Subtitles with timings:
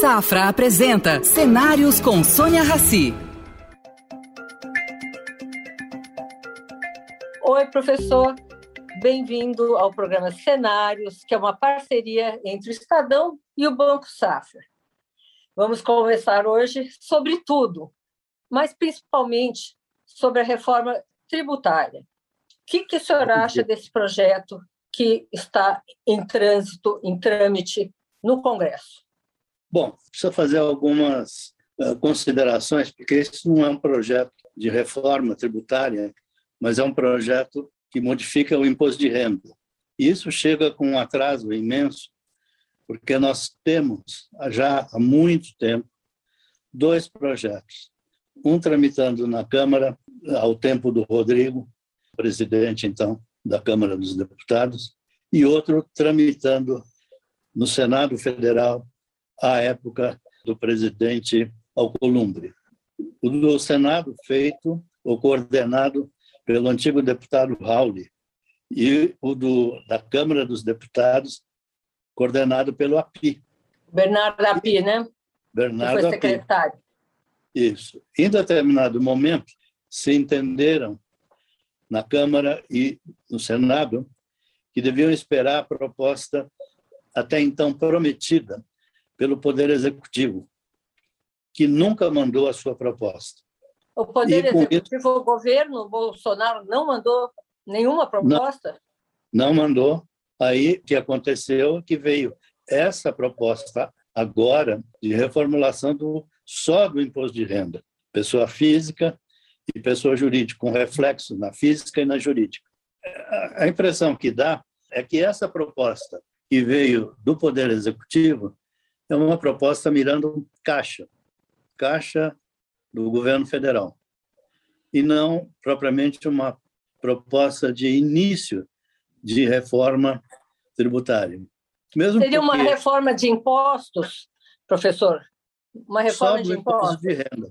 [0.00, 3.12] Safra apresenta Cenários com Sônia Rassi.
[7.44, 8.34] Oi, professor.
[9.02, 14.62] Bem-vindo ao programa Cenários, que é uma parceria entre o Estadão e o Banco Safra.
[15.54, 17.92] Vamos conversar hoje sobre tudo,
[18.50, 19.76] mas principalmente
[20.06, 20.98] sobre a reforma
[21.28, 22.00] tributária.
[22.00, 22.04] O
[22.66, 27.92] que, que o senhor acha desse projeto que está em trânsito, em trâmite
[28.24, 29.09] no Congresso?
[29.70, 36.12] Bom, precisa fazer algumas uh, considerações, porque isso não é um projeto de reforma tributária,
[36.60, 39.54] mas é um projeto que modifica o imposto de renda.
[39.98, 42.10] E isso chega com um atraso imenso,
[42.86, 45.88] porque nós temos já há muito tempo
[46.72, 47.90] dois projetos.
[48.44, 49.98] Um tramitando na Câmara,
[50.38, 51.68] ao tempo do Rodrigo,
[52.16, 54.96] presidente, então, da Câmara dos Deputados,
[55.32, 56.82] e outro tramitando
[57.54, 58.86] no Senado Federal,
[59.40, 62.52] à época do presidente Alcolumbre.
[63.22, 66.10] O do Senado feito ou coordenado
[66.44, 68.10] pelo antigo deputado Rauli
[68.70, 71.42] e o do, da Câmara dos Deputados
[72.14, 73.42] coordenado pelo API.
[73.90, 75.06] Bernardo API, né?
[75.52, 76.72] Bernardo foi secretário.
[76.72, 76.82] API.
[77.54, 78.02] Isso.
[78.16, 79.52] Em determinado momento,
[79.88, 81.00] se entenderam
[81.88, 84.08] na Câmara e no Senado
[84.72, 86.50] que deviam esperar a proposta
[87.14, 88.64] até então prometida
[89.20, 90.48] pelo Poder Executivo,
[91.52, 93.42] que nunca mandou a sua proposta.
[93.94, 97.30] O Poder Executivo, isso, o governo Bolsonaro não mandou
[97.66, 98.80] nenhuma proposta?
[99.30, 100.08] Não, não mandou.
[100.40, 102.34] Aí o que aconteceu é que veio
[102.66, 109.20] essa proposta agora de reformulação do só do imposto de renda, pessoa física
[109.74, 112.66] e pessoa jurídica, com reflexo na física e na jurídica.
[113.56, 118.56] A impressão que dá é que essa proposta que veio do Poder Executivo
[119.10, 121.08] é uma proposta mirando caixa,
[121.76, 122.36] caixa
[122.92, 123.98] do governo federal,
[124.92, 126.56] e não propriamente uma
[127.00, 128.68] proposta de início
[129.22, 130.22] de reforma
[130.76, 131.40] tributária.
[131.94, 134.28] Mesmo Seria uma reforma de impostos,
[134.66, 135.20] professor?
[135.74, 137.00] Uma reforma só de impostos?
[137.00, 137.50] de renda.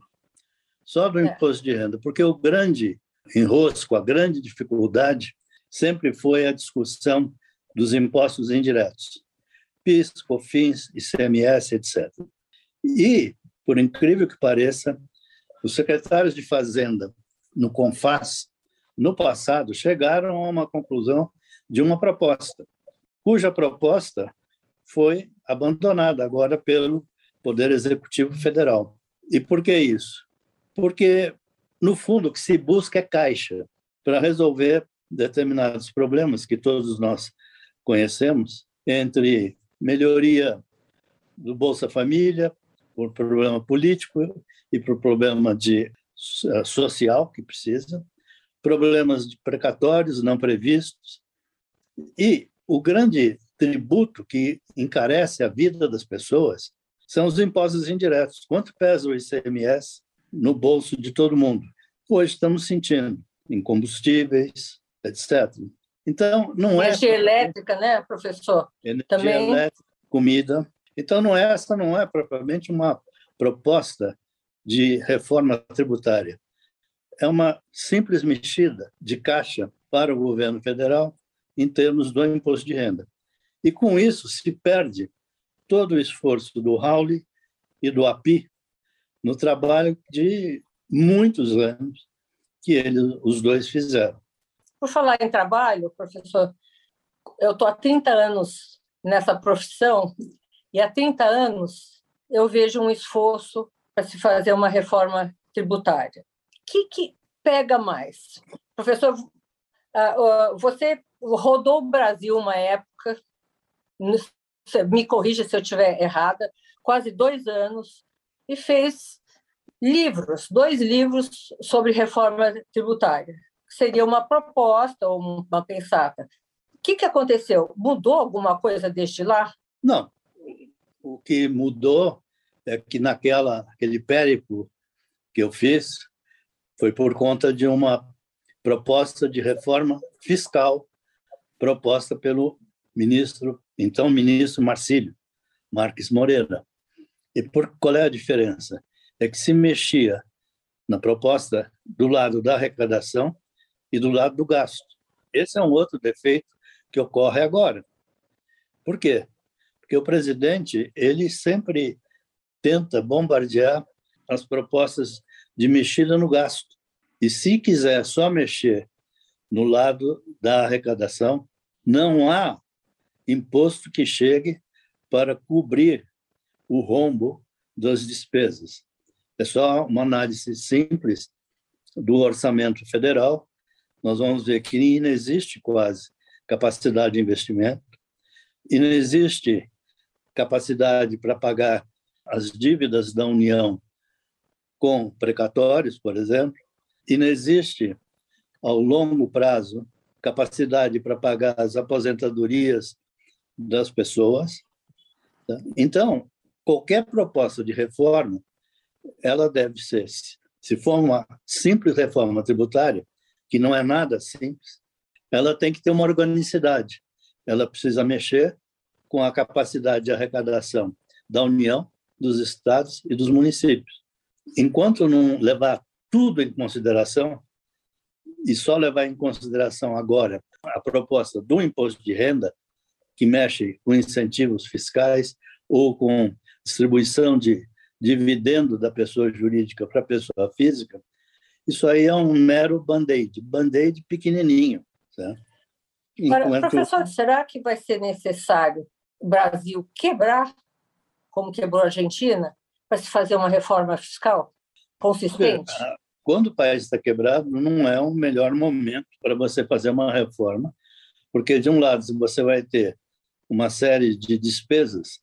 [0.85, 1.25] Só do é.
[1.25, 2.99] imposto de renda, porque o grande
[3.35, 5.35] enrosco, a grande dificuldade
[5.69, 7.33] sempre foi a discussão
[7.75, 9.23] dos impostos indiretos.
[9.83, 12.11] PIS, COFINS, ICMS, etc.
[12.83, 13.35] E,
[13.65, 14.99] por incrível que pareça,
[15.63, 17.13] os secretários de Fazenda
[17.55, 18.49] no CONFAS,
[18.97, 21.29] no passado, chegaram a uma conclusão
[21.69, 22.65] de uma proposta,
[23.23, 24.33] cuja proposta
[24.85, 27.05] foi abandonada agora pelo
[27.43, 28.97] Poder Executivo Federal.
[29.31, 30.25] E por que isso?
[30.73, 31.33] Porque,
[31.79, 33.67] no fundo, o que se busca é caixa
[34.03, 37.31] para resolver determinados problemas que todos nós
[37.83, 40.63] conhecemos, entre melhoria
[41.37, 42.51] do Bolsa Família,
[42.95, 48.05] por problema político e por problema de eh, social que precisa,
[48.61, 51.21] problemas de precatórios não previstos
[52.17, 56.71] e o grande tributo que encarece a vida das pessoas
[57.07, 58.45] são os impostos indiretos.
[58.47, 60.01] Quanto pesa o ICMS
[60.31, 61.65] no bolso de todo mundo?
[62.07, 63.19] Hoje estamos sentindo
[63.49, 65.51] em combustíveis, etc.
[66.09, 66.87] Então, não é.
[66.87, 68.67] Energia elétrica, né, professor?
[68.83, 69.51] Energia Também...
[69.51, 70.67] elétrica, comida.
[70.97, 72.99] Então, não é, essa não é propriamente uma
[73.37, 74.17] proposta
[74.65, 76.39] de reforma tributária.
[77.21, 81.15] É uma simples mexida de caixa para o governo federal
[81.55, 83.07] em termos do imposto de renda.
[83.63, 85.11] E com isso se perde
[85.67, 87.21] todo o esforço do Raul
[87.81, 88.49] e do API
[89.23, 92.07] no trabalho de muitos anos
[92.63, 94.19] que eles, os dois fizeram.
[94.79, 96.55] Por falar em trabalho, professor,
[97.39, 100.15] eu estou há 30 anos nessa profissão
[100.73, 106.21] e há 30 anos eu vejo um esforço para se fazer uma reforma tributária.
[106.21, 108.41] O que, que pega mais?
[108.75, 109.15] Professor,
[109.93, 113.21] ah, você rodou o Brasil uma época,
[114.89, 118.05] me corrija se eu estiver errada, quase dois anos,
[118.47, 119.19] e fez
[119.81, 123.35] livros, dois livros sobre reforma tributária
[123.69, 126.27] seria uma proposta ou uma pensata.
[126.73, 127.73] O que, que aconteceu?
[127.75, 129.53] Mudou alguma coisa desde lá?
[129.83, 130.11] Não.
[131.01, 132.23] O que mudou
[132.65, 134.69] é que naquela aquele périplo
[135.33, 135.87] que eu fiz
[136.79, 138.07] foi por conta de uma
[138.63, 140.87] proposta de reforma fiscal
[141.57, 142.57] proposta pelo
[142.95, 145.13] ministro, então ministro Marcílio
[145.71, 146.65] Marques Moreira.
[147.35, 148.83] E por qual é a diferença?
[149.19, 150.23] É que se mexia
[150.87, 153.35] na proposta do lado da arrecadação
[153.91, 154.97] e do lado do gasto.
[155.33, 156.55] Esse é um outro defeito
[156.91, 157.85] que ocorre agora.
[158.83, 159.27] Por quê?
[159.79, 161.99] Porque o presidente ele sempre
[162.61, 163.85] tenta bombardear
[164.27, 165.21] as propostas
[165.55, 166.77] de mexida no gasto.
[167.21, 168.89] E se quiser só mexer
[169.51, 171.47] no lado da arrecadação,
[171.85, 172.61] não há
[173.27, 174.61] imposto que chegue
[175.09, 176.07] para cobrir
[176.67, 177.43] o rombo
[177.75, 178.85] das despesas.
[179.37, 181.31] É só uma análise simples
[181.95, 183.48] do orçamento federal.
[184.01, 186.09] Nós vamos ver que não existe quase
[186.47, 187.83] capacidade de investimento
[188.69, 189.69] e não existe
[190.33, 191.85] capacidade para pagar
[192.25, 193.81] as dívidas da União
[194.77, 196.57] com precatórios, por exemplo,
[197.07, 197.97] e não existe,
[198.61, 199.85] ao longo prazo,
[200.21, 202.95] capacidade para pagar as aposentadorias
[203.57, 204.63] das pessoas.
[205.47, 205.61] Tá?
[205.75, 206.29] Então,
[206.63, 208.41] qualquer proposta de reforma,
[209.23, 210.05] ela deve ser,
[210.61, 213.05] se for uma simples reforma tributária,
[213.49, 214.79] que não é nada simples,
[215.31, 217.01] ela tem que ter uma organicidade.
[217.45, 218.57] Ela precisa mexer
[219.07, 220.95] com a capacidade de arrecadação
[221.29, 224.03] da União, dos estados e dos municípios.
[224.57, 227.41] Enquanto não levar tudo em consideração,
[228.45, 232.53] e só levar em consideração agora a proposta do imposto de renda,
[233.15, 235.35] que mexe com incentivos fiscais
[235.67, 236.33] ou com
[236.65, 237.67] distribuição de
[237.99, 241.01] dividendo da pessoa jurídica para a pessoa física,
[241.69, 244.83] isso aí é um mero band-aid, band-aid pequenininho.
[245.11, 245.39] Certo?
[246.17, 246.59] Enquanto...
[246.61, 248.87] professor, será que vai ser necessário
[249.19, 250.51] o Brasil quebrar,
[251.29, 252.57] como quebrou a Argentina,
[252.89, 254.51] para se fazer uma reforma fiscal
[254.99, 255.71] consistente?
[256.23, 260.73] Quando o país está quebrado, não é o melhor momento para você fazer uma reforma,
[261.31, 262.97] porque, de um lado, você vai ter
[263.47, 265.19] uma série de despesas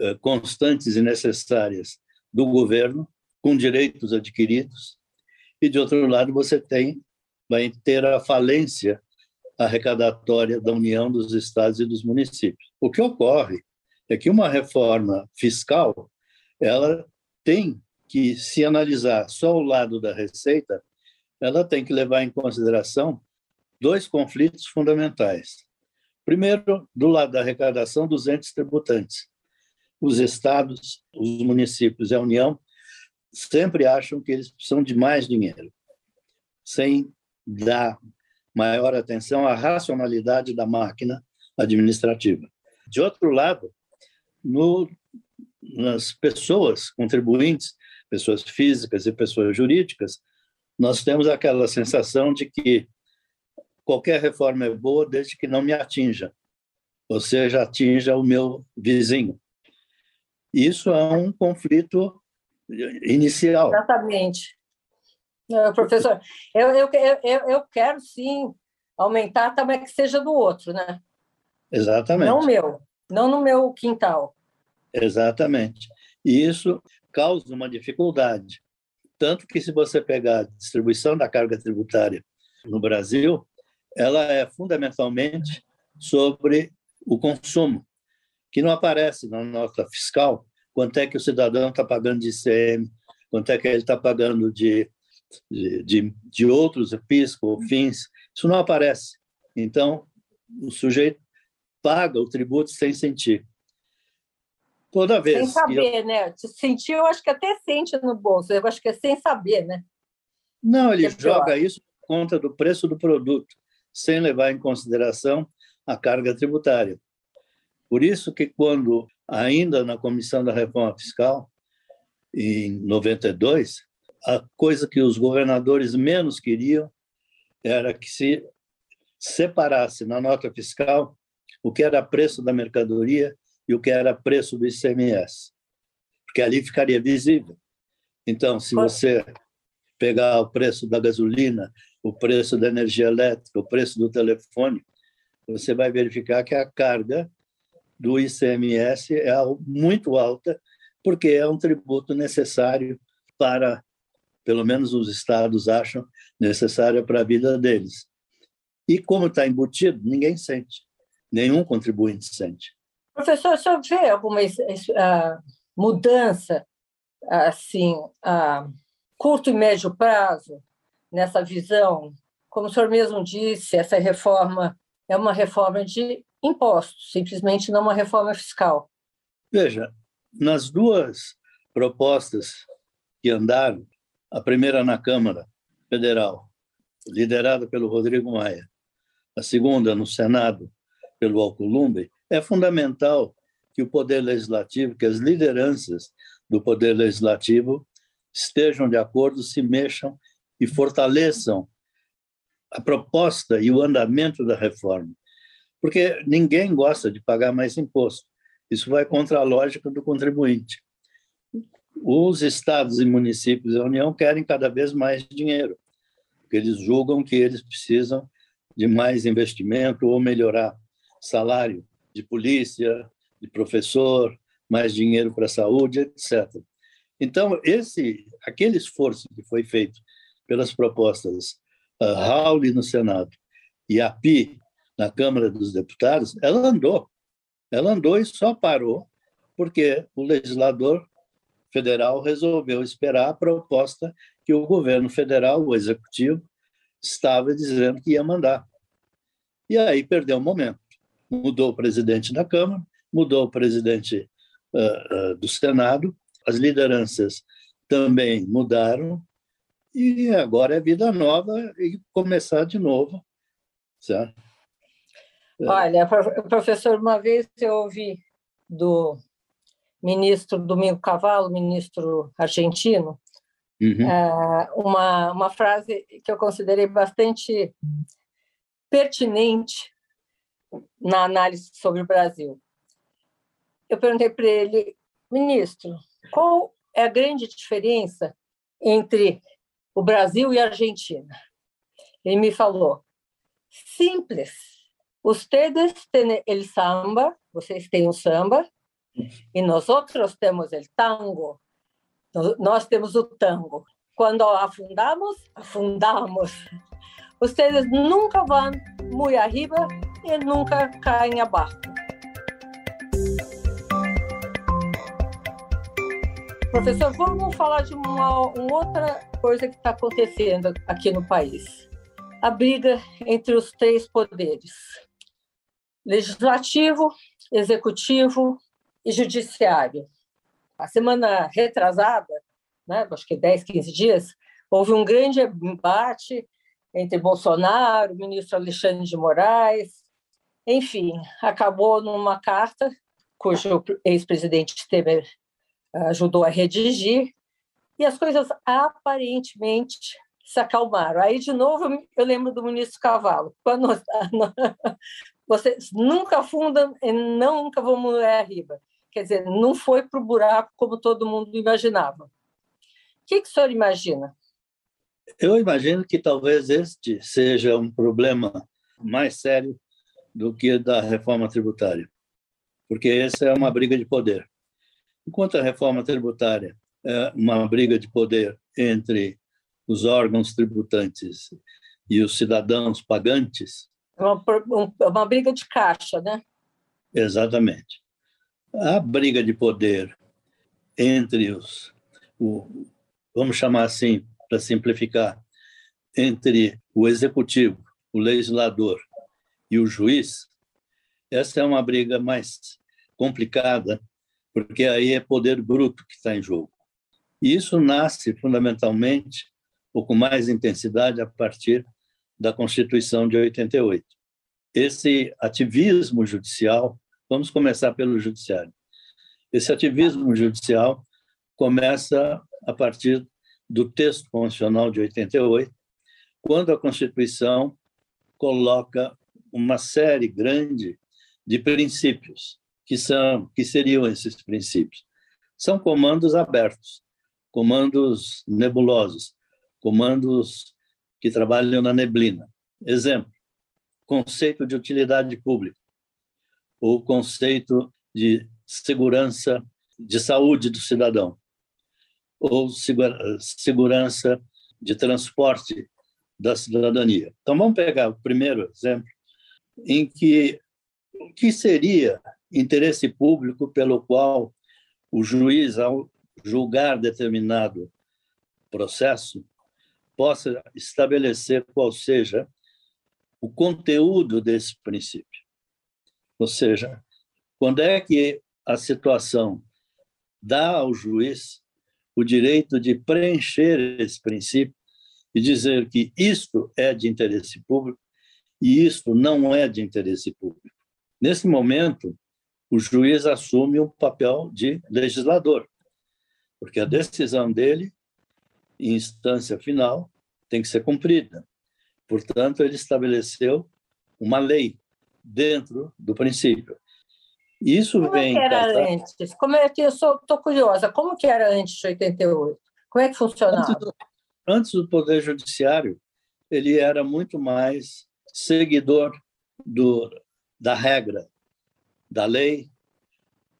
[0.00, 1.98] eh, constantes e necessárias
[2.32, 3.08] do governo,
[3.42, 4.96] com direitos adquiridos,
[5.64, 7.02] e, de outro lado, você tem
[7.48, 9.00] vai ter a falência
[9.58, 12.72] arrecadatória da União dos estados e dos municípios.
[12.80, 13.62] O que ocorre
[14.08, 16.10] é que uma reforma fiscal
[16.60, 17.04] ela
[17.42, 20.82] tem que se analisar só o lado da receita,
[21.40, 23.20] ela tem que levar em consideração
[23.80, 25.64] dois conflitos fundamentais.
[26.24, 29.28] Primeiro, do lado da arrecadação dos entes tributantes.
[30.00, 32.58] Os estados, os municípios e a União
[33.34, 35.72] sempre acham que eles precisam de mais dinheiro,
[36.64, 37.12] sem
[37.46, 37.98] dar
[38.54, 41.22] maior atenção à racionalidade da máquina
[41.58, 42.48] administrativa.
[42.86, 43.74] De outro lado,
[44.42, 44.88] no,
[45.60, 47.74] nas pessoas contribuintes,
[48.08, 50.22] pessoas físicas e pessoas jurídicas,
[50.78, 52.88] nós temos aquela sensação de que
[53.84, 56.32] qualquer reforma é boa desde que não me atinja,
[57.08, 59.38] ou seja, atinja o meu vizinho.
[60.52, 62.20] Isso é um conflito
[62.68, 63.68] inicial.
[63.68, 64.56] Exatamente.
[65.74, 66.20] Professor,
[66.54, 66.88] eu, eu,
[67.22, 68.54] eu, eu quero sim
[68.96, 71.00] aumentar também que seja do outro, né?
[71.70, 72.28] Exatamente.
[72.28, 72.80] Não meu,
[73.10, 74.34] não no meu quintal.
[74.92, 75.88] Exatamente.
[76.24, 76.82] E isso
[77.12, 78.62] causa uma dificuldade.
[79.18, 82.24] Tanto que, se você pegar a distribuição da carga tributária
[82.64, 83.46] no Brasil,
[83.96, 85.64] ela é fundamentalmente
[85.98, 86.72] sobre
[87.06, 87.86] o consumo,
[88.50, 92.90] que não aparece na nota fiscal quanto é que o cidadão está pagando de ICM,
[93.30, 94.90] quanto é que ele está pagando de
[95.50, 99.18] de, de, de outros pisco, fins, isso não aparece.
[99.56, 100.06] Então,
[100.62, 101.20] o sujeito
[101.82, 103.46] paga o tributo sem sentir.
[104.90, 105.38] Toda vez.
[105.38, 106.06] Sem saber, eu...
[106.06, 106.34] né?
[106.36, 109.84] Sentir, eu acho que até sente no bolso, eu acho que é sem saber, né?
[110.62, 113.54] Não, ele é joga isso por conta do preço do produto,
[113.92, 115.48] sem levar em consideração
[115.86, 116.98] a carga tributária.
[117.88, 121.50] Por isso que quando, ainda na Comissão da Reforma Fiscal,
[122.34, 123.82] em 92,
[124.26, 126.90] a coisa que os governadores menos queriam
[127.62, 128.44] era que se
[129.18, 131.16] separasse na nota fiscal
[131.62, 133.34] o que era preço da mercadoria
[133.66, 135.52] e o que era preço do ICMS,
[136.26, 137.56] porque ali ficaria visível.
[138.26, 139.24] Então, se você
[139.98, 144.84] pegar o preço da gasolina, o preço da energia elétrica, o preço do telefone,
[145.48, 147.30] você vai verificar que a carga
[147.98, 149.34] do ICMS é
[149.66, 150.60] muito alta,
[151.02, 153.00] porque é um tributo necessário
[153.38, 153.82] para
[154.44, 156.06] pelo menos os estados acham
[156.38, 158.06] necessária para a vida deles.
[158.86, 160.82] E como está embutido, ninguém sente,
[161.32, 162.76] nenhum contribuinte sente.
[163.14, 164.40] Professor, o senhor vê alguma
[165.76, 166.66] mudança,
[167.28, 168.68] assim, a
[169.16, 170.62] curto e médio prazo,
[171.10, 172.12] nessa visão?
[172.50, 177.94] Como o senhor mesmo disse, essa reforma é uma reforma de impostos, simplesmente não uma
[177.94, 178.90] reforma fiscal.
[179.50, 179.92] Veja,
[180.32, 181.36] nas duas
[181.72, 182.66] propostas
[183.22, 183.86] que andaram,
[184.30, 185.46] a primeira na Câmara
[185.88, 186.50] Federal,
[187.06, 188.68] liderada pelo Rodrigo Maia,
[189.36, 190.70] a segunda no Senado,
[191.18, 193.34] pelo Alcolumbre, é fundamental
[193.72, 196.12] que o Poder Legislativo, que as lideranças
[196.48, 197.86] do Poder Legislativo
[198.32, 200.18] estejam de acordo, se mexam
[200.60, 201.68] e fortaleçam
[202.72, 205.14] a proposta e o andamento da reforma.
[205.84, 208.26] Porque ninguém gosta de pagar mais imposto.
[208.70, 210.82] Isso vai contra a lógica do contribuinte.
[211.94, 215.76] Os estados e municípios da União querem cada vez mais dinheiro,
[216.40, 218.26] porque eles julgam que eles precisam
[218.74, 220.74] de mais investimento ou melhorar
[221.20, 223.06] salário de polícia,
[223.38, 224.34] de professor,
[224.66, 226.48] mais dinheiro para a saúde, etc.
[227.20, 230.00] Então, esse, aquele esforço que foi feito
[230.46, 231.58] pelas propostas
[232.00, 233.36] uh, Raul no Senado
[233.86, 234.63] e a PI
[234.96, 237.08] na Câmara dos Deputados, ela andou.
[237.70, 239.08] Ela andou e só parou
[239.56, 241.06] porque o legislador
[241.72, 246.42] federal resolveu esperar a proposta que o governo federal, o executivo,
[247.02, 248.66] estava dizendo que ia mandar.
[249.68, 250.78] E aí perdeu o momento.
[251.30, 252.82] Mudou o presidente da Câmara,
[253.12, 254.28] mudou o presidente
[254.72, 256.14] uh, uh, do Senado,
[256.46, 257.42] as lideranças
[257.88, 259.22] também mudaram,
[259.94, 263.24] e agora é vida nova e começar de novo.
[263.98, 264.34] Certo?
[265.60, 266.08] Olha,
[266.48, 268.18] professor, uma vez eu ouvi
[268.68, 269.16] do
[270.02, 273.18] ministro Domingo Cavallo, ministro argentino,
[273.80, 274.10] uhum.
[274.10, 277.74] É, uma, uma frase que eu considerei bastante
[278.90, 279.92] pertinente
[281.00, 282.60] na análise sobre o Brasil.
[283.88, 284.96] Eu perguntei para ele,
[285.30, 285.90] ministro,
[286.32, 288.36] qual é a grande diferença
[288.80, 289.40] entre
[289.94, 291.34] o Brasil e a Argentina?
[292.24, 293.04] Ele me falou:
[293.70, 294.83] simples.
[295.24, 298.68] Ustedes têm el samba, vocês têm o samba,
[299.54, 301.58] e nós outros temos o tango.
[302.58, 303.86] Nós temos o tango.
[304.14, 306.52] Quando afundamos, afundamos.
[307.40, 308.70] Vocês nunca vão
[309.10, 309.88] muito arriba
[310.24, 311.80] e nunca caem abaixo.
[316.70, 321.88] Professor, vamos falar de uma, uma outra coisa que está acontecendo aqui no país.
[322.42, 324.72] A briga entre os três poderes:
[326.04, 327.12] legislativo,
[327.52, 328.58] executivo
[329.04, 330.08] e judiciário.
[330.78, 332.34] A semana retrasada,
[332.86, 334.34] né, acho que 10, 15 dias,
[334.70, 336.46] houve um grande embate
[336.94, 340.04] entre Bolsonaro, o ministro Alexandre de Moraes,
[340.66, 342.90] enfim, acabou numa carta
[343.36, 345.26] cujo ex-presidente Temer
[345.94, 347.34] ajudou a redigir,
[347.98, 351.22] e as coisas aparentemente se acalmaram.
[351.22, 351.84] Aí, de novo,
[352.16, 353.54] eu lembro do ministro Cavalo.
[353.62, 353.88] Quando
[355.46, 358.80] vocês nunca afundam e nunca vão mulher arriba.
[359.10, 362.24] Quer dizer, não foi para o buraco como todo mundo imaginava.
[362.24, 362.30] O
[363.26, 364.36] que, que o senhor imagina?
[365.38, 369.78] Eu imagino que talvez este seja um problema mais sério
[370.34, 372.10] do que da reforma tributária,
[372.88, 374.48] porque essa é uma briga de poder.
[375.26, 379.38] Enquanto a reforma tributária é uma briga de poder entre
[379.86, 381.50] os órgãos tributantes
[382.08, 383.88] e os cidadãos pagantes.
[384.16, 384.44] É uma,
[385.00, 386.42] uma briga de caixa, né?
[387.12, 388.02] Exatamente.
[388.72, 390.16] A briga de poder
[390.96, 391.92] entre os,
[392.38, 392.86] o,
[393.34, 395.40] vamos chamar assim, para simplificar,
[396.16, 399.00] entre o executivo, o legislador
[399.70, 400.48] e o juiz,
[401.30, 402.78] essa é uma briga mais
[403.16, 404.00] complicada
[404.54, 406.70] porque aí é poder bruto que está em jogo.
[407.42, 409.52] E isso nasce fundamentalmente,
[409.92, 411.84] ou com mais intensidade, a partir
[412.44, 414.04] da Constituição de 88.
[414.74, 418.70] Esse ativismo judicial, vamos começar pelo judiciário.
[419.50, 421.02] Esse ativismo judicial
[421.56, 423.26] começa a partir
[423.68, 425.74] do texto constitucional de 88,
[426.42, 427.74] quando a Constituição
[428.36, 429.16] coloca
[429.50, 430.98] uma série grande
[431.46, 435.06] de princípios que são que seriam esses princípios?
[435.56, 437.02] São comandos abertos,
[437.50, 439.34] comandos nebulosos,
[439.80, 440.73] comandos
[441.24, 442.46] que trabalham na neblina.
[442.84, 443.32] Exemplo:
[444.04, 445.78] conceito de utilidade pública,
[446.78, 449.64] ou conceito de segurança
[449.98, 451.38] de saúde do cidadão,
[452.38, 452.68] ou
[453.40, 454.38] segurança
[454.78, 455.88] de transporte
[456.38, 457.32] da cidadania.
[457.40, 459.08] Então vamos pegar o primeiro exemplo
[459.86, 460.60] em que
[461.14, 462.20] o que seria
[462.52, 464.54] interesse público pelo qual
[465.10, 466.10] o juiz, ao
[466.44, 467.90] julgar determinado
[468.70, 469.42] processo,
[470.16, 472.48] possa estabelecer qual seja
[473.40, 475.42] o conteúdo desse princípio.
[476.38, 477.02] Ou seja,
[477.58, 479.62] quando é que a situação
[480.42, 481.62] dá ao juiz
[482.16, 484.74] o direito de preencher esse princípio
[485.34, 488.00] e dizer que isto é de interesse público
[488.60, 490.76] e isto não é de interesse público.
[491.20, 492.16] Nesse momento,
[492.70, 495.68] o juiz assume um papel de legislador.
[496.60, 497.92] porque a decisão dele,
[498.78, 500.10] em instância final,
[500.48, 501.46] tem que ser cumprida.
[502.06, 503.68] Portanto, ele estabeleceu
[504.20, 504.78] uma lei
[505.22, 506.76] dentro do princípio.
[507.60, 508.34] Isso como vem.
[508.34, 509.34] Como era antes?
[509.34, 510.90] Como é que eu estou curiosa?
[510.92, 512.58] Como que era antes de 88?
[512.90, 513.62] Como é que funcionava?
[513.62, 513.94] Antes do,
[514.46, 515.98] antes do poder judiciário,
[516.50, 519.12] ele era muito mais seguidor
[519.64, 520.10] do,
[520.60, 521.26] da regra,
[522.10, 522.70] da lei,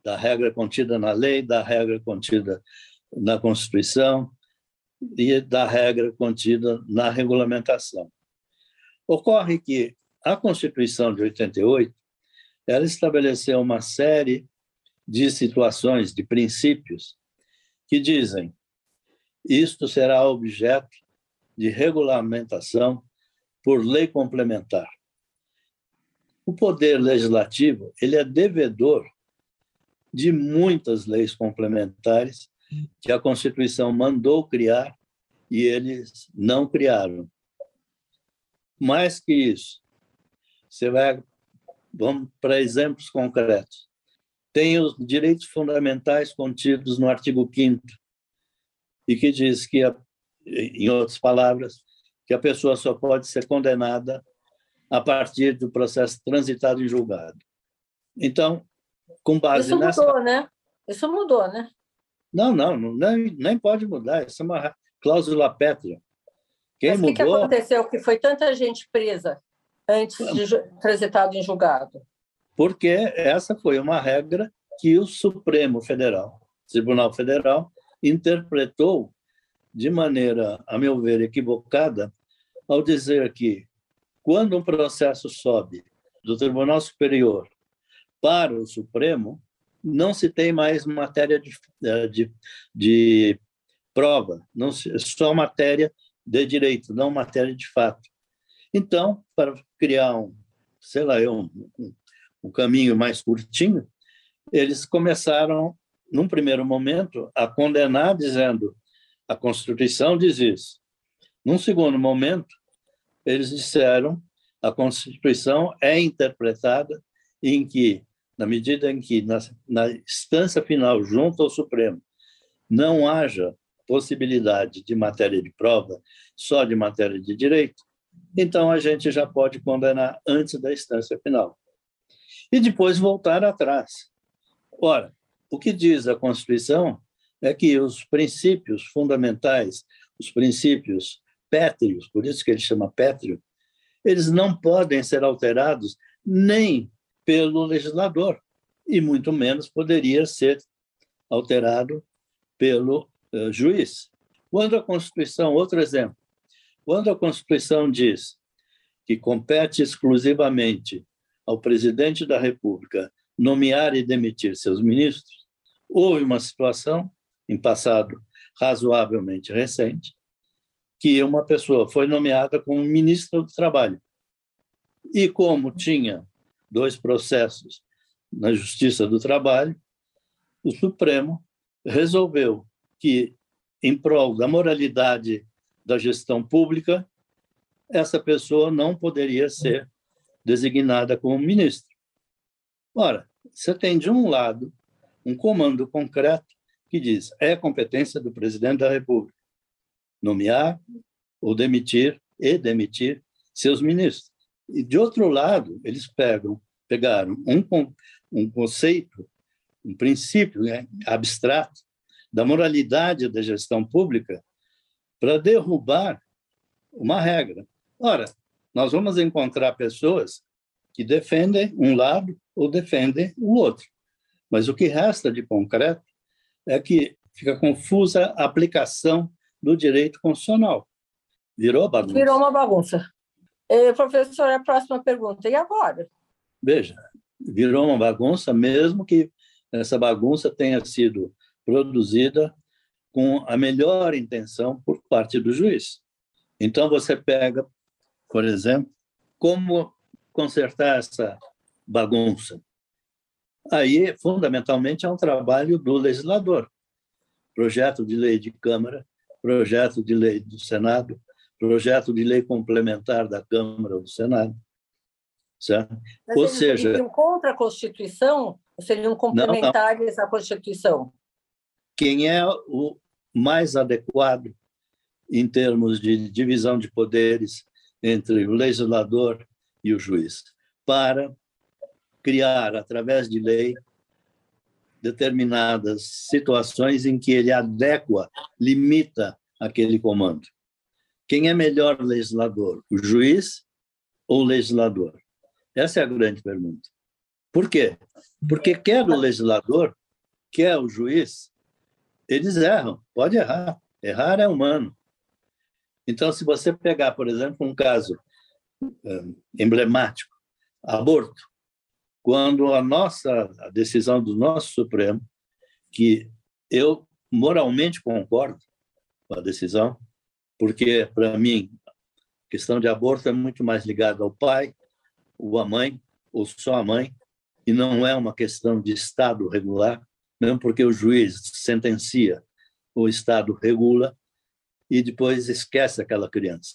[0.05, 2.63] da regra contida na lei, da regra contida
[3.17, 4.31] na Constituição
[5.17, 8.11] e da regra contida na regulamentação.
[9.07, 9.95] Ocorre que
[10.25, 11.95] a Constituição de 88
[12.67, 14.47] ela estabeleceu uma série
[15.07, 17.17] de situações, de princípios
[17.87, 18.55] que dizem
[19.47, 20.97] isto será objeto
[21.57, 23.03] de regulamentação
[23.63, 24.89] por lei complementar.
[26.47, 29.05] O poder legislativo ele é devedor
[30.13, 32.49] de muitas leis complementares
[33.01, 34.97] que a Constituição mandou criar
[35.51, 37.29] e eles não criaram.
[38.81, 39.81] Mais que isso,
[40.69, 41.23] você vai
[41.95, 43.89] vamos para exemplos concretos.
[44.53, 47.83] Tem os direitos fundamentais contidos no artigo 5
[49.07, 49.83] e que diz que,
[50.47, 51.83] em outras palavras,
[52.27, 54.25] que a pessoa só pode ser condenada
[54.91, 57.39] a partir do processo transitado em julgado.
[58.17, 58.67] Então,
[59.23, 60.05] com base Isso nessa...
[60.05, 60.49] mudou, né?
[60.89, 61.71] Isso mudou, né?
[62.35, 64.27] Não, não, nem, nem pode mudar.
[64.27, 66.03] Isso é uma cláusula pétrea.
[66.81, 67.15] Quem Mas o mudou...
[67.15, 69.41] que, que aconteceu que foi tanta gente presa
[69.89, 70.47] antes de
[70.81, 72.03] transitado em julgado?
[72.57, 77.73] Porque essa foi uma regra que o Supremo Federal, Tribunal Federal,
[78.03, 79.13] interpretou
[79.73, 82.13] de maneira, a meu ver, equivocada,
[82.67, 83.67] ao dizer que
[84.23, 85.85] quando um processo sobe
[86.25, 87.49] do Tribunal Superior
[88.21, 89.41] para o Supremo,
[89.85, 91.51] não se tem mais matéria de,
[91.85, 92.33] eh, de,
[92.75, 93.39] de
[93.93, 95.93] prova, não se, só matéria
[96.27, 98.09] de direito, não matéria de fato.
[98.73, 100.35] Então, para criar um,
[100.81, 101.51] sei lá, um,
[102.43, 103.87] um caminho mais curtinho,
[104.51, 105.77] eles começaram,
[106.11, 108.75] num primeiro momento, a condenar, dizendo
[109.29, 110.81] a Constituição diz isso.
[111.45, 112.55] Num segundo momento,
[113.25, 114.23] eles disseram
[114.63, 117.03] a Constituição é interpretada
[117.43, 118.03] em que,
[118.37, 122.03] na medida em que, na, na instância final, junto ao Supremo,
[122.69, 123.55] não haja
[123.87, 126.01] possibilidade de matéria de prova,
[126.37, 127.83] só de matéria de direito,
[128.37, 131.59] então a gente já pode condenar antes da instância final.
[132.51, 134.11] E depois voltar atrás.
[134.73, 135.13] Ora,
[135.51, 137.01] o que diz a Constituição
[137.41, 139.85] é que os princípios fundamentais,
[140.19, 141.21] os princípios
[141.51, 143.41] pétreos, por isso que ele chama pétreo,
[144.05, 146.91] eles não podem ser alterados nem
[147.25, 148.41] pelo legislador,
[148.87, 150.59] e muito menos poderia ser
[151.31, 152.05] alterado
[152.59, 154.11] pelo uh, juiz.
[154.51, 156.17] Quando a Constituição, outro exemplo,
[156.85, 158.37] quando a Constituição diz
[159.07, 161.05] que compete exclusivamente
[161.47, 165.47] ao presidente da República nomear e demitir seus ministros,
[165.89, 167.11] houve uma situação,
[167.49, 168.23] em passado
[168.59, 170.15] razoavelmente recente,
[171.01, 174.01] que uma pessoa foi nomeada como ministro do Trabalho.
[175.13, 176.27] E como tinha
[176.75, 177.83] dois processos
[178.33, 179.81] na Justiça do Trabalho,
[180.63, 181.41] o Supremo
[181.87, 182.67] resolveu
[182.99, 183.33] que,
[183.81, 185.47] em prol da moralidade
[185.87, 187.09] da gestão pública,
[187.89, 189.89] essa pessoa não poderia ser
[190.45, 191.95] designada como ministro.
[192.93, 194.73] Ora, você tem, de um lado,
[195.25, 196.53] um comando concreto
[196.89, 199.39] que diz é competência do presidente da República
[200.21, 200.81] nomear
[201.41, 204.33] ou demitir e demitir seus ministros.
[204.69, 207.93] E, de outro lado, eles pegam, pegaram um,
[208.33, 209.29] um conceito,
[209.85, 211.81] um princípio né, abstrato
[212.33, 214.43] da moralidade da gestão pública
[215.21, 216.21] para derrubar
[216.93, 217.67] uma regra.
[217.99, 218.25] Ora,
[218.75, 220.43] nós vamos encontrar pessoas
[220.93, 223.87] que defendem um lado ou defendem o outro.
[224.51, 226.03] Mas o que resta de concreto
[226.67, 229.31] é que fica confusa a aplicação
[229.63, 230.89] do direito constitucional.
[231.57, 232.15] Virou bagunça.
[232.15, 233.11] Virou uma bagunça.
[233.69, 235.49] Eh, professor, a próxima pergunta.
[235.49, 236.09] E agora?
[236.65, 236.97] Veja,
[237.39, 239.31] virou uma bagunça, mesmo que
[239.71, 242.55] essa bagunça tenha sido produzida
[243.13, 246.01] com a melhor intenção por parte do juiz.
[246.59, 247.67] Então, você pega,
[248.31, 248.91] por exemplo,
[249.39, 249.93] como
[250.33, 251.39] consertar essa
[251.87, 252.61] bagunça.
[253.71, 256.71] Aí, fundamentalmente, é um trabalho do legislador.
[257.55, 259.07] Projeto de lei de Câmara,
[259.43, 261.21] projeto de lei do Senado,
[261.59, 264.57] projeto de lei complementar da Câmara ou do Senado.
[265.65, 265.97] Certo?
[266.27, 266.91] Mas ou seja.
[266.91, 270.25] Seriam contra a Constituição seriam complementares não, não.
[270.25, 271.13] à Constituição?
[271.97, 272.97] quem é o
[273.33, 274.55] mais adequado
[275.31, 277.65] em termos de divisão de poderes
[278.03, 279.47] entre o legislador
[279.83, 280.45] e o juiz,
[280.85, 281.35] para
[282.23, 283.75] criar, através de lei,
[285.01, 290.47] determinadas situações em que ele adequa, limita aquele comando.
[291.27, 293.65] Quem é melhor legislador, o juiz
[294.27, 295.19] ou o legislador?
[295.75, 296.89] Essa é a grande pergunta.
[297.53, 297.97] Por quê?
[298.49, 299.97] Porque quer o legislador,
[300.51, 301.53] quer o juiz,
[302.29, 303.81] eles erram, pode errar.
[304.03, 304.97] Errar é humano.
[306.07, 308.19] Então, se você pegar, por exemplo, um caso
[308.83, 310.35] um, emblemático,
[310.83, 311.43] aborto,
[312.23, 315.21] quando a nossa a decisão do nosso Supremo,
[315.91, 316.31] que
[316.71, 318.59] eu moralmente concordo
[319.29, 319.99] com a decisão,
[320.59, 321.93] porque para mim a
[322.51, 324.75] questão de aborto é muito mais ligada ao pai,
[325.39, 326.01] ou à mãe,
[326.33, 327.15] ou só à mãe,
[327.67, 330.07] e não é uma questão de Estado regular,
[330.41, 332.43] mesmo porque o juiz sentencia,
[332.95, 334.17] o Estado regula,
[334.91, 336.75] e depois esquece aquela criança.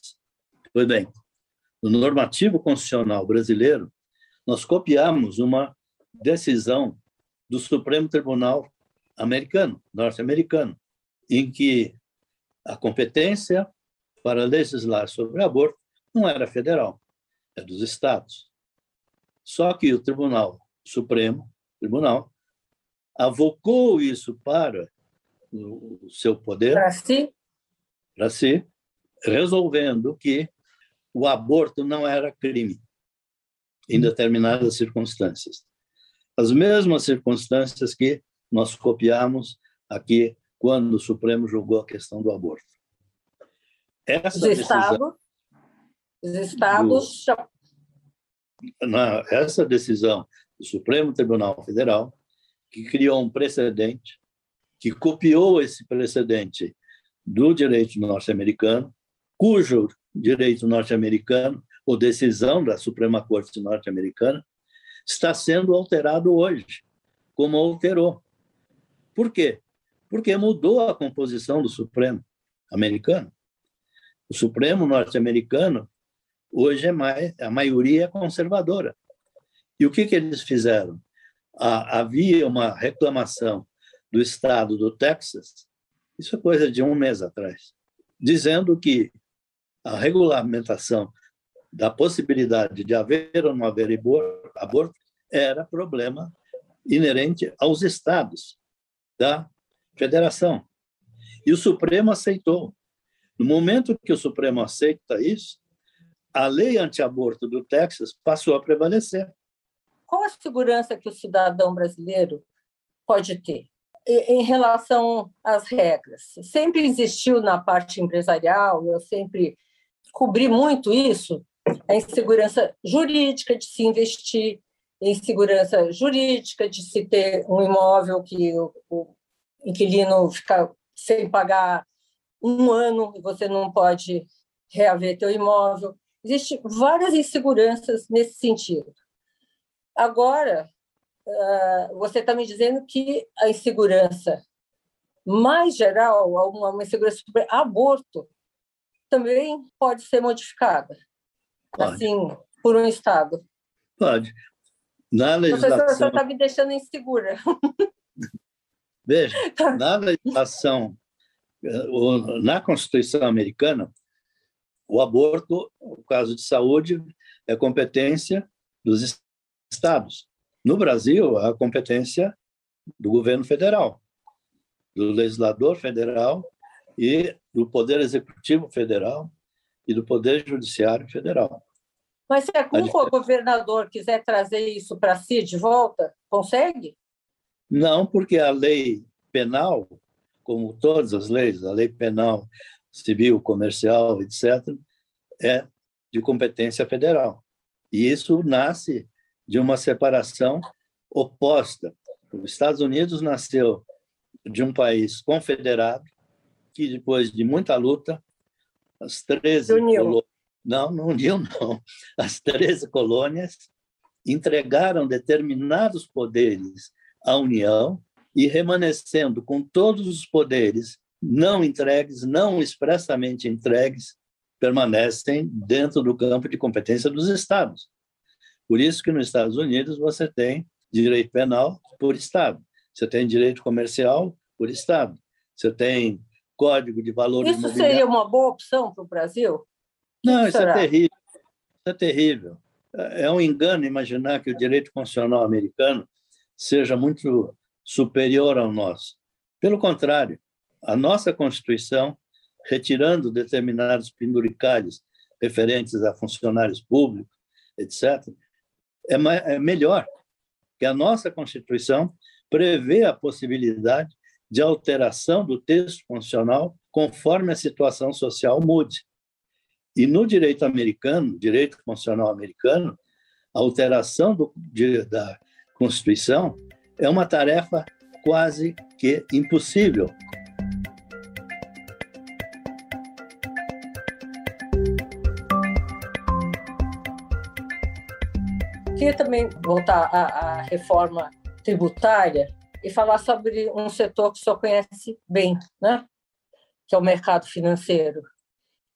[0.74, 1.08] Pois bem,
[1.82, 3.92] no normativo constitucional brasileiro,
[4.46, 5.76] nós copiamos uma
[6.14, 6.98] decisão
[7.50, 8.70] do Supremo Tribunal
[9.18, 10.80] americano, norte-americano,
[11.30, 11.96] em que
[12.66, 13.68] a competência
[14.24, 15.78] para legislar sobre aborto
[16.14, 17.02] não era federal,
[17.56, 18.49] é dos estados.
[19.50, 22.32] Só que o Tribunal Supremo, Tribunal,
[23.18, 24.88] avocou isso para
[25.52, 27.34] o seu poder para si
[28.16, 28.64] para si,
[29.24, 30.48] resolvendo que
[31.12, 32.80] o aborto não era crime
[33.90, 35.66] em determinadas circunstâncias.
[36.38, 39.60] As mesmas circunstâncias que nós copiamos
[39.90, 42.68] aqui quando o Supremo julgou a questão do aborto.
[44.06, 45.16] Essa os estados,
[46.22, 47.59] os estados do,
[48.82, 50.28] na, essa decisão
[50.60, 52.14] do Supremo Tribunal Federal
[52.72, 54.20] que criou um precedente,
[54.80, 56.76] que copiou esse precedente
[57.26, 58.94] do direito norte-americano,
[59.38, 64.46] cujo direito norte-americano, ou decisão da Suprema Corte norte-americana,
[65.08, 66.84] está sendo alterado hoje,
[67.34, 68.24] como alterou.
[69.16, 69.60] Por quê?
[70.08, 72.24] Porque mudou a composição do Supremo
[72.72, 73.32] americano.
[74.30, 75.90] O Supremo norte-americano
[76.52, 78.96] hoje é mais, a maioria é conservadora.
[79.80, 81.00] E o que, que eles fizeram?
[81.62, 83.68] havia uma reclamação
[84.10, 85.68] do estado do Texas
[86.20, 87.74] isso é coisa de um mês atrás,
[88.20, 89.10] dizendo que
[89.86, 91.14] a regulamentação
[91.72, 93.98] da possibilidade de haver ou não haver
[94.58, 95.00] aborto
[95.32, 96.30] era problema
[96.86, 98.60] inerente aos estados
[99.18, 99.50] da
[99.98, 100.68] federação.
[101.46, 102.76] E o Supremo aceitou.
[103.38, 105.58] No momento que o Supremo aceita isso,
[106.34, 109.32] a lei anti-aborto do Texas passou a prevalecer.
[110.06, 112.44] Qual a segurança que o cidadão brasileiro
[113.06, 113.68] pode ter?
[114.08, 116.34] em relação às regras.
[116.44, 119.58] Sempre existiu na parte empresarial, eu sempre
[120.12, 121.46] cobri muito isso,
[121.88, 124.60] a insegurança jurídica de se investir,
[125.02, 128.54] insegurança jurídica de se ter um imóvel que
[128.90, 129.14] o
[129.64, 131.86] inquilino fica sem pagar
[132.42, 134.26] um ano e você não pode
[134.72, 135.96] reaver teu imóvel.
[136.30, 138.94] Existem várias inseguranças nesse sentido.
[139.98, 140.70] Agora,
[141.28, 144.44] ah, você está me dizendo que a insegurança
[145.26, 148.30] mais geral, uma, insegurança sobre aborto,
[149.10, 150.96] também pode ser modificada,
[151.72, 151.96] pode.
[151.96, 152.16] assim,
[152.62, 153.44] por um Estado.
[153.98, 154.32] Pode.
[155.12, 155.78] Na legislação...
[155.78, 157.38] Professor, está me deixando insegura.
[159.04, 159.36] Veja,
[159.80, 160.96] na legislação,
[161.64, 163.92] eh, na Constituição americana,
[164.90, 167.00] o aborto, o caso de saúde,
[167.48, 168.50] é competência
[168.84, 169.22] dos
[169.72, 170.28] estados.
[170.66, 172.36] No Brasil, a competência
[173.00, 174.02] do governo federal,
[174.96, 176.44] do legislador federal
[176.98, 179.32] e do Poder Executivo Federal
[179.88, 181.64] e do Poder Judiciário Federal.
[182.28, 186.98] Mas se algum governador quiser trazer isso para si de volta, consegue?
[187.70, 189.88] Não, porque a lei penal,
[190.44, 192.48] como todas as leis, a lei penal,
[193.02, 194.64] civil, comercial, etc.,
[195.42, 195.66] é
[196.12, 197.44] de competência federal.
[197.92, 199.08] E isso nasce
[199.48, 200.62] de uma separação
[201.10, 201.94] oposta.
[202.32, 203.84] Os Estados Unidos nasceu
[204.46, 206.04] de um país confederado
[206.74, 208.24] que depois de muita luta
[209.00, 210.24] as 13 colônias
[210.64, 211.82] não, não uniu não.
[212.18, 213.70] As 13 colônias
[214.26, 216.92] entregaram determinados poderes
[217.26, 218.02] à União
[218.36, 224.18] e remanescendo com todos os poderes não entregues, não expressamente entregues,
[224.60, 227.90] permanecem dentro do campo de competência dos estados.
[228.68, 232.62] Por isso que nos Estados Unidos você tem direito penal por estado,
[232.94, 235.18] você tem direito comercial por estado.
[235.56, 236.22] Você tem
[236.56, 239.66] código de valores Isso seria uma boa opção para o Brasil?
[240.24, 241.18] Não, isso é terrível.
[241.34, 242.58] Isso é terrível.
[242.94, 246.08] É um engano imaginar que o direito constitucional americano
[246.58, 249.18] seja muito superior ao nosso.
[249.60, 250.40] Pelo contrário,
[250.84, 252.18] a nossa Constituição,
[252.66, 255.02] retirando determinados penduricalhos
[255.42, 257.32] referentes a funcionários públicos,
[257.78, 258.28] etc.,
[259.10, 259.16] é,
[259.54, 260.06] é melhor
[260.78, 262.14] que a nossa Constituição
[262.50, 264.16] prevê a possibilidade
[264.50, 269.06] de alteração do texto constitucional conforme a situação social mude.
[269.96, 272.98] E no direito americano, direito constitucional americano,
[273.54, 275.38] a alteração do, de, da
[275.76, 276.58] Constituição
[276.98, 277.86] é uma tarefa
[278.24, 280.10] quase que impossível.
[289.00, 291.30] Queria também voltar à, à reforma
[291.64, 296.06] tributária e falar sobre um setor que o senhor conhece bem, né?
[296.86, 298.22] que é o mercado financeiro.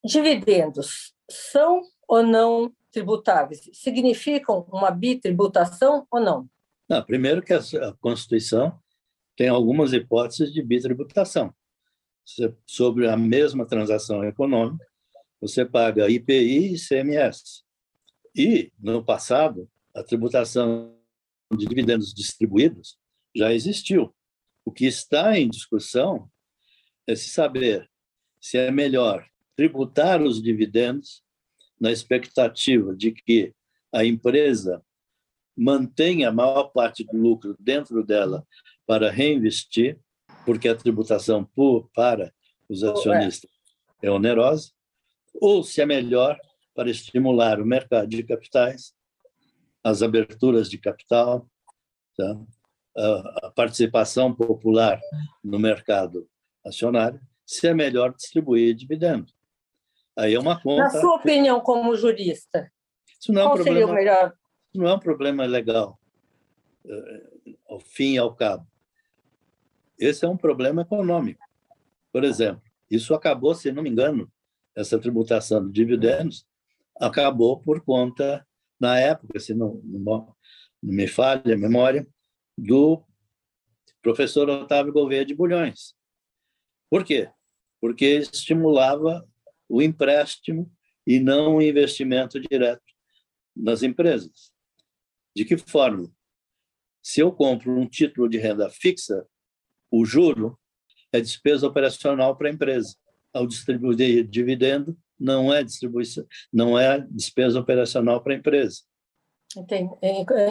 [0.03, 3.69] Dividendos são ou não tributáveis?
[3.71, 6.49] Significam uma bitributação ou não?
[6.89, 7.61] não primeiro que a
[8.01, 8.77] Constituição
[9.37, 11.55] tem algumas hipóteses de bitributação.
[12.65, 14.85] Sobre a mesma transação econômica,
[15.39, 17.63] você paga IPI e CMS.
[18.35, 20.97] E, no passado, a tributação
[21.55, 22.97] de dividendos distribuídos
[23.35, 24.13] já existiu.
[24.65, 26.29] O que está em discussão
[27.07, 27.89] é se saber
[28.39, 29.25] se é melhor
[29.55, 31.23] tributar os dividendos
[31.79, 33.53] na expectativa de que
[33.91, 34.83] a empresa
[35.55, 38.45] mantenha a maior parte do lucro dentro dela
[38.85, 39.99] para reinvestir,
[40.45, 41.47] porque a tributação
[41.93, 42.33] para
[42.67, 43.51] os acionistas
[44.01, 44.71] é onerosa,
[45.35, 46.39] ou se é melhor
[46.73, 48.93] para estimular o mercado de capitais,
[49.83, 51.47] as aberturas de capital,
[52.15, 52.39] tá?
[52.95, 54.99] a participação popular
[55.43, 56.27] no mercado
[56.65, 59.31] acionário, se é melhor distribuir dividendo.
[60.15, 60.83] Aí é uma conta.
[60.83, 62.71] Na sua opinião, como jurista,
[63.19, 64.33] isso não é um qual problema, seria o melhor?
[64.73, 65.99] Não é um problema legal,
[66.85, 68.65] eh, ao fim e ao cabo.
[69.99, 71.43] Esse é um problema econômico.
[72.11, 74.31] Por exemplo, isso acabou, se não me engano,
[74.75, 76.45] essa tributação de dividendos
[76.99, 78.45] acabou por conta,
[78.83, 80.35] na época, se não, não
[80.83, 82.05] me falha a memória,
[82.57, 83.01] do
[84.01, 85.95] professor Otávio Gouveia de Bulhões.
[86.89, 87.31] Por quê?
[87.79, 89.25] Porque estimulava
[89.69, 90.69] o empréstimo
[91.07, 92.83] e não o investimento direto
[93.55, 94.51] nas empresas.
[95.33, 96.13] De que forma?
[97.01, 99.25] Se eu compro um título de renda fixa,
[99.89, 100.59] o juro
[101.13, 102.97] é despesa operacional para a empresa.
[103.33, 108.81] Ao distribuir dividendo, não é distribuição, não é despesa operacional para a empresa.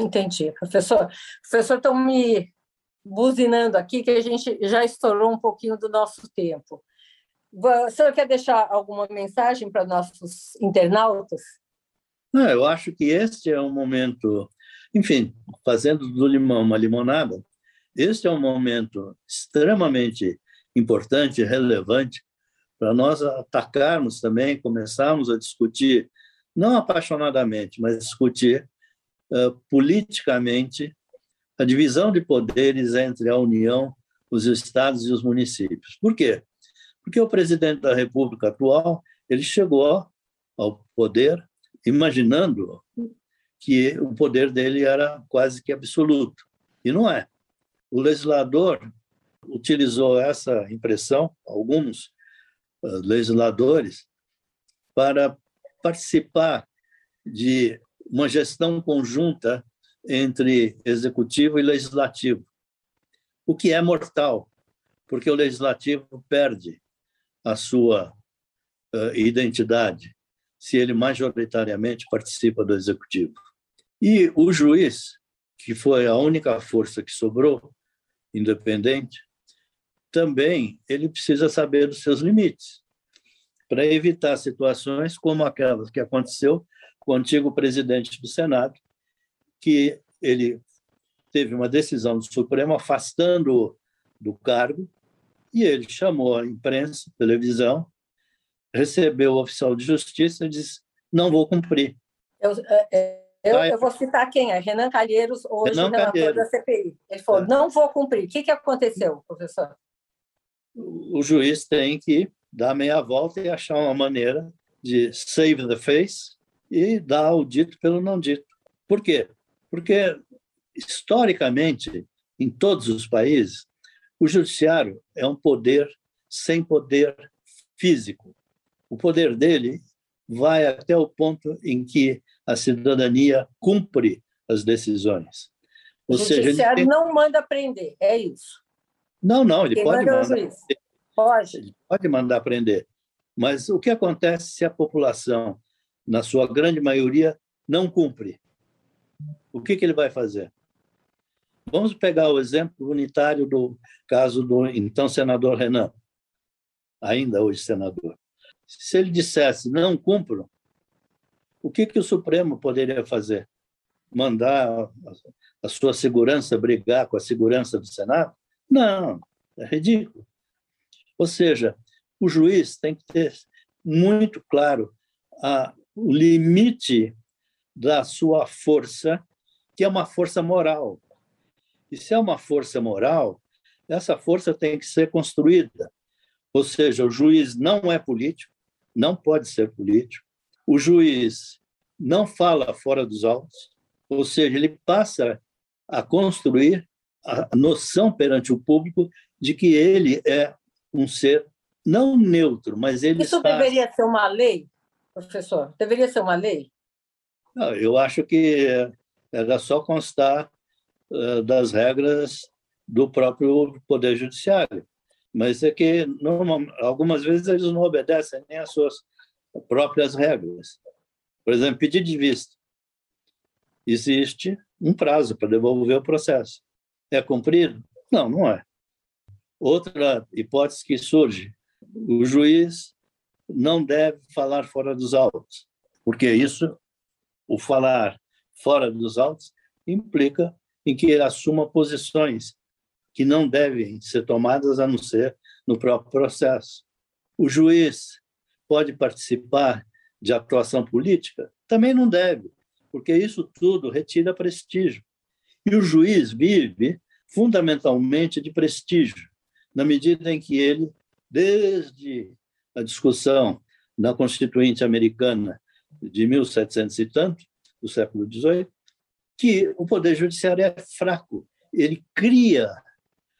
[0.01, 0.53] Entendi.
[0.53, 1.09] Professor,
[1.43, 2.53] professor, estão me
[3.05, 6.83] buzinando aqui que a gente já estourou um pouquinho do nosso tempo.
[7.53, 11.43] O senhor quer deixar alguma mensagem para nossos internautas?
[12.33, 14.49] Não, eu acho que este é um momento,
[14.95, 17.45] enfim, fazendo do limão uma limonada,
[17.95, 20.41] este é um momento extremamente
[20.75, 22.25] importante, relevante,
[22.83, 26.11] para nós atacarmos também, começarmos a discutir,
[26.53, 28.69] não apaixonadamente, mas discutir
[29.31, 30.93] uh, politicamente
[31.57, 33.95] a divisão de poderes entre a União,
[34.29, 35.97] os estados e os municípios.
[36.03, 36.43] Por quê?
[37.05, 40.05] Porque o presidente da República atual ele chegou
[40.59, 41.41] ao poder
[41.87, 42.83] imaginando
[43.61, 46.45] que o poder dele era quase que absoluto
[46.85, 47.29] e não é.
[47.93, 48.93] O legislador
[49.47, 52.11] utilizou essa impressão, alguns
[52.83, 54.07] legisladores,
[54.95, 55.37] para
[55.83, 56.67] participar
[57.25, 59.65] de uma gestão conjunta
[60.09, 62.47] entre executivo e legislativo,
[63.47, 64.49] o que é mortal,
[65.07, 66.81] porque o legislativo perde
[67.45, 68.13] a sua
[68.95, 70.15] uh, identidade
[70.59, 73.35] se ele majoritariamente participa do executivo.
[74.01, 75.19] E o juiz,
[75.59, 77.73] que foi a única força que sobrou,
[78.33, 79.21] independente,
[80.13, 82.83] também ele precisa saber dos seus limites
[83.69, 86.67] para evitar situações como aquelas que aconteceu
[87.01, 88.79] com o antigo presidente do Senado,
[89.59, 90.61] que ele
[91.33, 93.75] teve uma decisão do Supremo afastando-o
[94.21, 94.89] do cargo
[95.53, 97.87] e ele chamou a imprensa, televisão,
[98.75, 100.81] recebeu o oficial de justiça e disse:
[101.13, 101.97] não vou cumprir.
[102.41, 106.37] Eu, é, é, eu, eu, vou citar quem é, Renan Calheiros, hoje Renan relator Calheiros.
[106.37, 106.97] da CPI.
[107.11, 107.47] Ele falou: é.
[107.47, 108.25] não vou cumprir.
[108.25, 109.77] O que, que aconteceu, professor?
[110.75, 116.37] O juiz tem que dar meia volta e achar uma maneira de save the face
[116.71, 118.47] e dar o dito pelo não dito.
[118.89, 119.29] Por quê?
[119.71, 120.19] Porque,
[120.75, 122.07] historicamente,
[122.39, 123.67] em todos os países,
[124.23, 125.93] O judiciário é um poder
[126.31, 127.17] sem poder
[127.77, 128.33] físico.
[128.89, 129.81] O poder dele
[130.29, 135.51] vai até o ponto em que a cidadania cumpre as decisões.
[136.07, 136.87] Ou o seja, judiciário tem...
[136.87, 138.62] não manda prender, é isso.
[139.23, 140.57] Não, não, ele Quem pode manda mandar.
[141.15, 141.57] Pode.
[141.57, 142.87] Ele pode mandar prender.
[143.37, 145.61] Mas o que acontece se a população,
[146.07, 148.41] na sua grande maioria, não cumpre?
[149.53, 150.53] O que, que ele vai fazer?
[151.71, 155.93] Vamos pegar o exemplo unitário do caso do então senador Renan,
[157.01, 158.19] ainda hoje senador.
[158.67, 160.51] Se ele dissesse não cumpro,
[161.63, 163.49] o que, que o Supremo poderia fazer?
[164.13, 164.91] Mandar
[165.63, 168.35] a sua segurança brigar com a segurança do Senado?
[168.73, 169.21] Não,
[169.59, 170.27] é ridículo.
[171.19, 171.77] Ou seja,
[172.19, 173.35] o juiz tem que ter
[173.85, 174.95] muito claro
[175.43, 177.15] a, o limite
[177.77, 179.23] da sua força,
[179.77, 180.99] que é uma força moral.
[181.91, 183.43] E se é uma força moral,
[183.87, 185.93] essa força tem que ser construída.
[186.51, 188.55] Ou seja, o juiz não é político,
[188.97, 190.27] não pode ser político.
[190.67, 191.61] O juiz
[192.01, 193.71] não fala fora dos autos,
[194.09, 195.39] ou seja, ele passa
[195.87, 196.89] a construir
[197.25, 199.09] a noção perante o público
[199.41, 200.55] de que ele é
[200.93, 201.47] um ser
[201.85, 203.57] não neutro, mas ele Isso está...
[203.57, 204.69] deveria ser uma lei,
[205.15, 205.75] professor?
[205.79, 206.71] Deveria ser uma lei?
[207.55, 208.67] Não, eu acho que
[209.31, 210.51] era só constar
[211.45, 212.51] das regras
[212.87, 214.87] do próprio Poder Judiciário.
[215.33, 219.03] Mas é que, normal, algumas vezes, eles não obedecem nem às suas
[219.67, 220.79] próprias regras.
[221.45, 222.55] Por exemplo, pedido de vista.
[223.87, 226.63] Existe um prazo para devolver o processo.
[227.13, 227.85] É cumprido?
[228.11, 228.65] Não, não é.
[229.61, 231.53] Outra hipótese que surge:
[231.95, 232.95] o juiz
[233.47, 235.69] não deve falar fora dos autos,
[236.03, 236.75] porque isso,
[237.47, 238.19] o falar
[238.55, 239.53] fora dos autos,
[239.87, 242.57] implica em que ele assuma posições
[243.13, 245.37] que não devem ser tomadas a não ser
[245.69, 246.83] no próprio processo.
[247.37, 248.23] O juiz
[248.67, 249.87] pode participar
[250.19, 251.53] de atuação política?
[251.69, 252.51] Também não deve,
[252.91, 255.05] porque isso tudo retira prestígio.
[255.65, 259.29] E o juiz vive fundamentalmente de prestígio,
[259.75, 260.93] na medida em que ele,
[261.31, 262.33] desde
[262.75, 263.61] a discussão
[263.97, 265.61] na Constituinte Americana
[266.03, 267.45] de 1700 e tanto,
[267.81, 268.67] do século XVIII,
[269.37, 271.49] que o Poder Judiciário é fraco.
[271.73, 272.71] Ele cria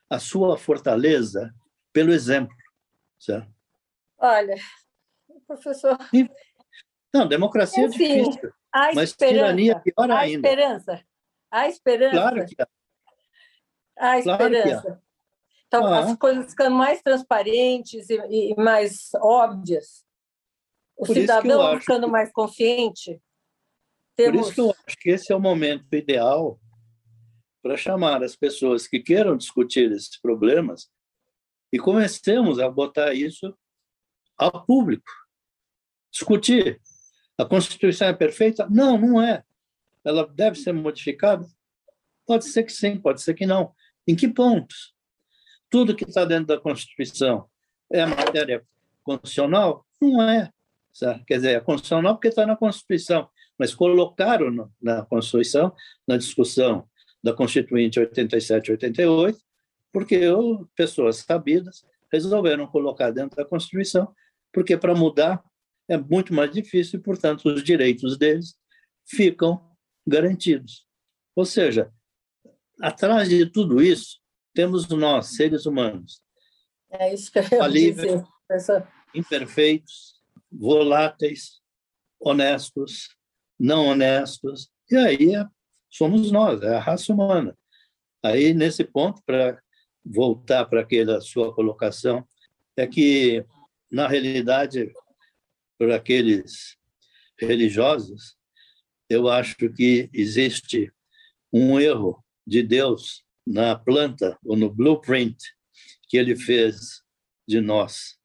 [0.09, 1.55] a sua fortaleza
[1.93, 2.55] pelo exemplo.
[3.19, 3.49] Certo?
[4.19, 4.57] Olha,
[5.47, 5.97] professor.
[7.15, 8.53] Não, democracia é Enfim, é difícil.
[8.73, 10.49] A mas tirania é pior a ainda.
[10.49, 11.05] Esperança.
[11.53, 12.17] A esperança.
[12.17, 12.69] Claro que há.
[13.97, 14.83] A esperança.
[14.83, 15.03] Claro
[15.73, 16.01] então, ah.
[16.01, 20.05] as coisas ficando mais transparentes e, e mais óbvias.
[20.95, 22.13] O Por cidadão ficando que...
[22.13, 23.19] mais consciente.
[24.15, 24.33] Temos...
[24.33, 26.61] Por isso que eu acho que esse é o momento ideal
[27.63, 30.91] para chamar as pessoas que queiram discutir esses problemas
[31.73, 33.57] e comecemos a botar isso
[34.37, 35.11] ao público.
[36.13, 36.83] Discutir.
[37.39, 38.69] A Constituição é perfeita?
[38.69, 39.43] Não, não é.
[40.05, 41.47] Ela deve ser modificada?
[42.27, 43.73] Pode ser que sim, pode ser que não.
[44.07, 44.95] Em que pontos?
[45.71, 47.49] Tudo que está dentro da Constituição
[47.91, 48.65] é matéria
[49.03, 49.87] constitucional?
[50.01, 50.51] Não é.
[50.93, 51.25] Certo?
[51.25, 55.75] Quer dizer, é constitucional porque está na Constituição, mas colocaram na Constituição,
[56.07, 56.87] na discussão
[57.23, 59.39] da Constituinte 87 e 88,
[59.93, 60.21] porque
[60.75, 64.13] pessoas sabidas resolveram colocar dentro da Constituição,
[64.53, 65.43] porque para mudar
[65.89, 68.55] é muito mais difícil e, portanto, os direitos deles
[69.07, 69.72] ficam
[70.07, 70.87] garantidos.
[71.35, 71.93] Ou seja,
[72.81, 74.21] atrás de tudo isso,
[74.55, 76.23] temos nós, seres humanos.
[76.91, 78.87] É isso que eu falíveis, dizer.
[79.15, 81.63] Imperfeitos, voláteis,
[82.21, 83.17] honestos,
[83.59, 84.71] não honestos.
[84.91, 85.47] E aí é,
[85.91, 87.57] somos nós, é a raça humana.
[88.23, 89.61] Aí, nesse ponto, para
[90.05, 92.27] voltar para aquela sua colocação,
[92.77, 93.45] é que,
[93.91, 94.93] na realidade,
[95.79, 96.77] para aqueles
[97.39, 98.37] religiosos,
[99.13, 100.91] eu acho que existe
[101.53, 105.37] um erro de Deus na planta ou no blueprint
[106.09, 107.03] que ele fez
[107.47, 108.17] de nós,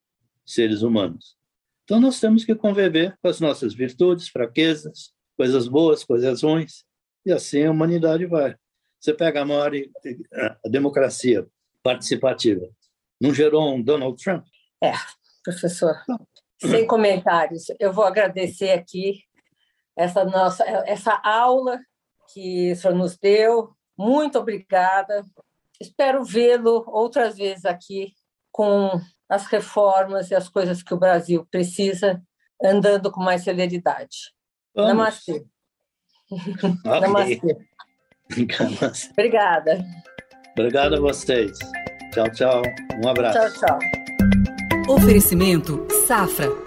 [0.46, 1.36] seres humanos.
[1.84, 6.86] Então, nós temos que conviver com as nossas virtudes, fraquezas, coisas boas, coisas ruins,
[7.26, 8.56] e assim a humanidade vai.
[9.00, 9.72] Você pega a maior
[10.66, 11.46] a democracia
[11.84, 12.68] participativa,
[13.20, 14.46] não gerou um Donald Trump?
[14.82, 14.94] É,
[15.44, 15.96] professor.
[16.60, 17.66] Sem comentários.
[17.80, 19.27] Eu vou agradecer aqui
[19.98, 21.80] essa nossa essa aula
[22.32, 23.72] que o senhor nos deu.
[23.98, 25.26] Muito obrigada.
[25.82, 28.14] Espero vê-lo outras vezes aqui
[28.52, 28.92] com
[29.30, 32.22] as reformas e as coisas que o Brasil precisa
[32.64, 34.32] andando com mais celeridade.
[34.76, 34.90] Vamos.
[34.90, 35.46] Namastê.
[36.32, 37.00] Okay.
[37.00, 37.66] Namastê.
[39.12, 39.86] Obrigada.
[40.52, 41.58] Obrigado a vocês.
[42.14, 42.62] Tchau, tchau.
[43.04, 43.40] Um abraço.
[43.58, 44.96] Tchau, tchau.
[44.96, 46.67] Oferecimento Safra.